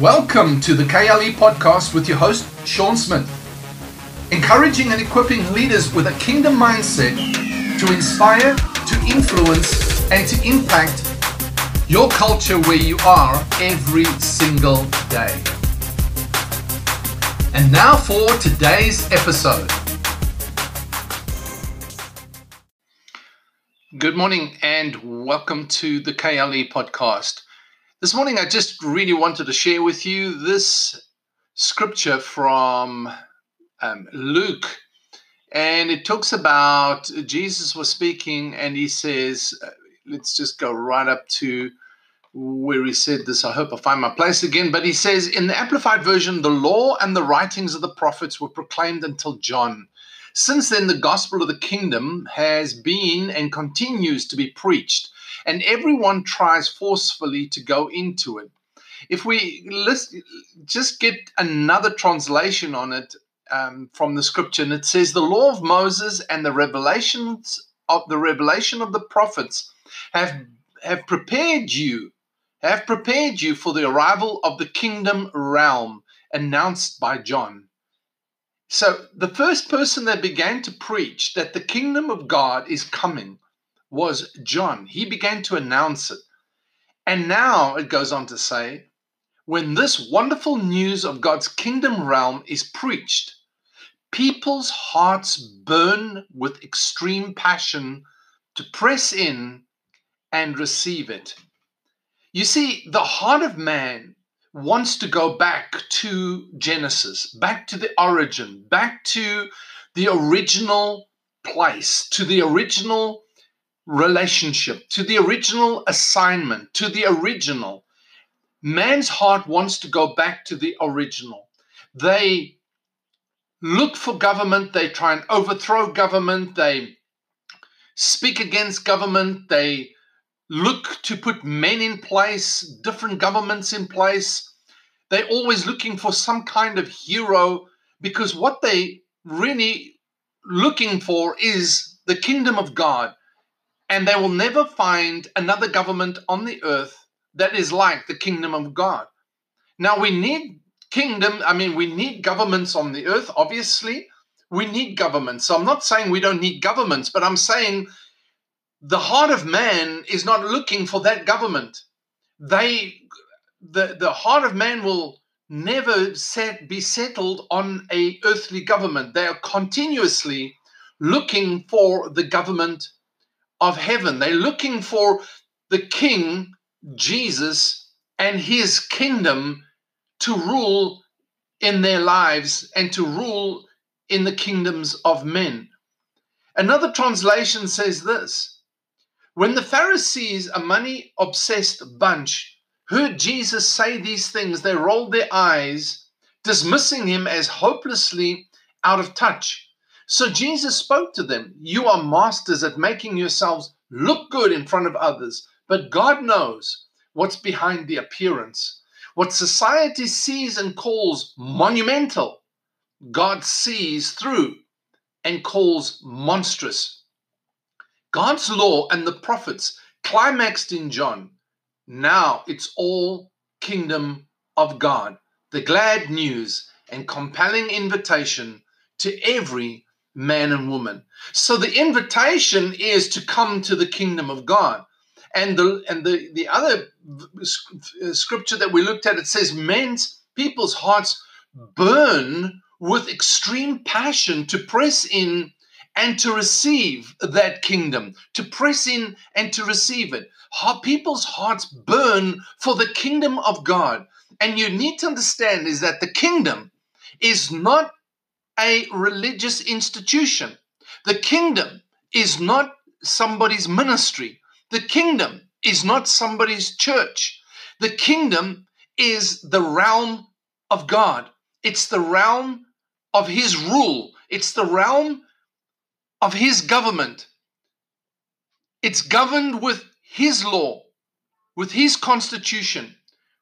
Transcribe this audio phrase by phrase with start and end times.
[0.00, 3.28] Welcome to the KLE podcast with your host, Sean Smith.
[4.30, 7.16] Encouraging and equipping leaders with a kingdom mindset
[7.80, 11.02] to inspire, to influence, and to impact
[11.88, 15.36] your culture where you are every single day.
[17.52, 19.68] And now for today's episode.
[23.98, 27.42] Good morning and welcome to the KLE podcast.
[28.00, 31.02] This morning, I just really wanted to share with you this
[31.54, 33.12] scripture from
[33.82, 34.66] um, Luke.
[35.50, 39.70] And it talks about Jesus was speaking, and he says, uh,
[40.06, 41.72] let's just go right up to
[42.32, 43.44] where he said this.
[43.44, 44.70] I hope I find my place again.
[44.70, 48.40] But he says, in the Amplified Version, the law and the writings of the prophets
[48.40, 49.88] were proclaimed until John.
[50.34, 55.10] Since then, the gospel of the kingdom has been and continues to be preached
[55.48, 58.50] and everyone tries forcefully to go into it.
[59.08, 60.14] If we list,
[60.66, 63.14] just get another translation on it
[63.50, 67.58] um, from the scripture, and it says, "The law of Moses and the revelations
[67.88, 69.72] of the revelation of the prophets
[70.12, 70.44] have
[70.82, 72.12] have prepared you,
[72.60, 77.68] have prepared you for the arrival of the kingdom realm announced by John."
[78.68, 83.38] So the first person that began to preach that the kingdom of God is coming
[83.90, 84.86] was John.
[84.86, 86.18] He began to announce it.
[87.06, 88.86] And now it goes on to say,
[89.46, 93.34] when this wonderful news of God's kingdom realm is preached,
[94.10, 98.02] people's hearts burn with extreme passion
[98.56, 99.62] to press in
[100.32, 101.34] and receive it.
[102.32, 104.16] You see, the heart of man
[104.52, 109.48] wants to go back to Genesis, back to the origin, back to
[109.94, 111.08] the original
[111.42, 113.22] place, to the original
[113.88, 117.84] relationship, to the original assignment, to the original.
[118.62, 121.48] Man's heart wants to go back to the original.
[121.94, 122.58] They
[123.62, 126.98] look for government, they try and overthrow government, they
[127.94, 129.90] speak against government, they
[130.50, 134.52] look to put men in place, different governments in place.
[135.08, 137.66] They're always looking for some kind of hero
[138.02, 139.94] because what they really
[140.44, 143.14] looking for is the kingdom of God
[143.88, 146.96] and they will never find another government on the earth
[147.34, 149.06] that is like the kingdom of God.
[149.78, 150.60] Now, we need
[150.90, 154.08] kingdom, I mean, we need governments on the earth, obviously.
[154.50, 155.46] We need governments.
[155.46, 157.86] So I'm not saying we don't need governments, but I'm saying
[158.80, 161.78] the heart of man is not looking for that government.
[162.40, 162.94] They,
[163.60, 169.14] the, the heart of man will never set, be settled on a earthly government.
[169.14, 170.54] They are continuously
[171.00, 172.86] looking for the government
[173.60, 174.18] of heaven.
[174.18, 175.20] They're looking for
[175.70, 176.52] the King,
[176.94, 179.64] Jesus, and his kingdom
[180.20, 181.02] to rule
[181.60, 183.64] in their lives and to rule
[184.08, 185.68] in the kingdoms of men.
[186.56, 188.60] Another translation says this
[189.34, 192.58] When the Pharisees, a money obsessed bunch,
[192.88, 196.06] heard Jesus say these things, they rolled their eyes,
[196.42, 198.48] dismissing him as hopelessly
[198.82, 199.67] out of touch.
[200.10, 204.86] So Jesus spoke to them You are masters at making yourselves look good in front
[204.86, 208.80] of others, but God knows what's behind the appearance.
[209.14, 212.42] What society sees and calls monumental,
[213.10, 214.56] God sees through
[215.24, 217.02] and calls monstrous.
[218.10, 221.32] God's law and the prophets climaxed in John.
[221.86, 223.30] Now it's all
[223.60, 224.26] kingdom
[224.56, 225.18] of God.
[225.50, 228.62] The glad news and compelling invitation
[229.00, 229.84] to every
[230.18, 231.04] man and woman.
[231.32, 234.84] So the invitation is to come to the kingdom of God.
[235.32, 236.88] And the and the, the other
[238.12, 241.22] scripture that we looked at, it says men's people's hearts
[241.76, 245.52] burn with extreme passion to press in
[245.94, 250.28] and to receive that kingdom, to press in and to receive it.
[250.50, 254.06] How people's hearts burn for the kingdom of God.
[254.40, 256.72] And you need to understand is that the kingdom
[257.20, 257.92] is not
[258.58, 260.58] a religious institution.
[261.04, 261.82] The kingdom
[262.12, 264.40] is not somebody's ministry.
[264.70, 267.40] The kingdom is not somebody's church.
[267.80, 268.66] The kingdom
[268.96, 270.26] is the realm
[270.70, 271.30] of God.
[271.62, 272.66] It's the realm
[273.14, 274.12] of His rule.
[274.28, 275.22] It's the realm
[276.20, 277.26] of His government.
[278.82, 280.82] It's governed with His law,
[281.56, 282.96] with His constitution,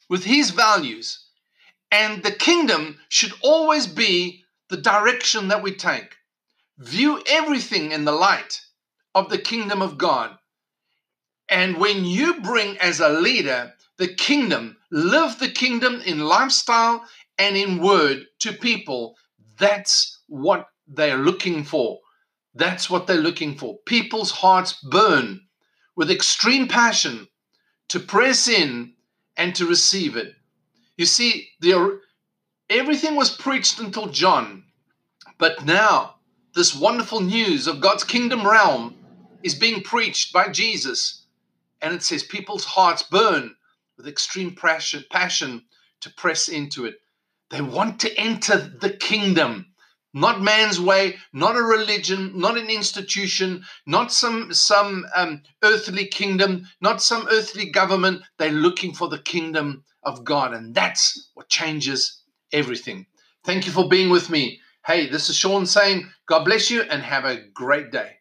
[0.08, 1.24] with His values.
[1.90, 6.16] And the kingdom should always be the direction that we take.
[6.78, 8.60] View everything in the light
[9.14, 10.36] of the kingdom of God.
[11.48, 17.04] And when you bring as a leader the kingdom, live the kingdom in lifestyle
[17.38, 19.16] and in word to people.
[19.58, 22.00] That's what they're looking for.
[22.54, 23.78] That's what they're looking for.
[23.86, 25.40] People's hearts burn
[25.94, 27.28] with extreme passion
[27.88, 28.94] to press in
[29.36, 30.32] and to receive it.
[30.96, 32.00] You see, the,
[32.68, 34.64] everything was preached until John,
[35.38, 36.16] but now
[36.54, 38.96] this wonderful news of God's kingdom realm
[39.42, 41.26] is being preached by Jesus.
[41.82, 43.54] And it says people's hearts burn
[43.96, 45.04] with extreme passion,
[46.00, 46.96] to press into it.
[47.50, 49.66] They want to enter the kingdom,
[50.12, 56.66] not man's way, not a religion, not an institution, not some some um, earthly kingdom,
[56.80, 58.22] not some earthly government.
[58.38, 62.22] They're looking for the kingdom of God, and that's what changes
[62.52, 63.06] everything.
[63.44, 64.60] Thank you for being with me.
[64.86, 68.16] Hey, this is Sean saying, God bless you and have a great day.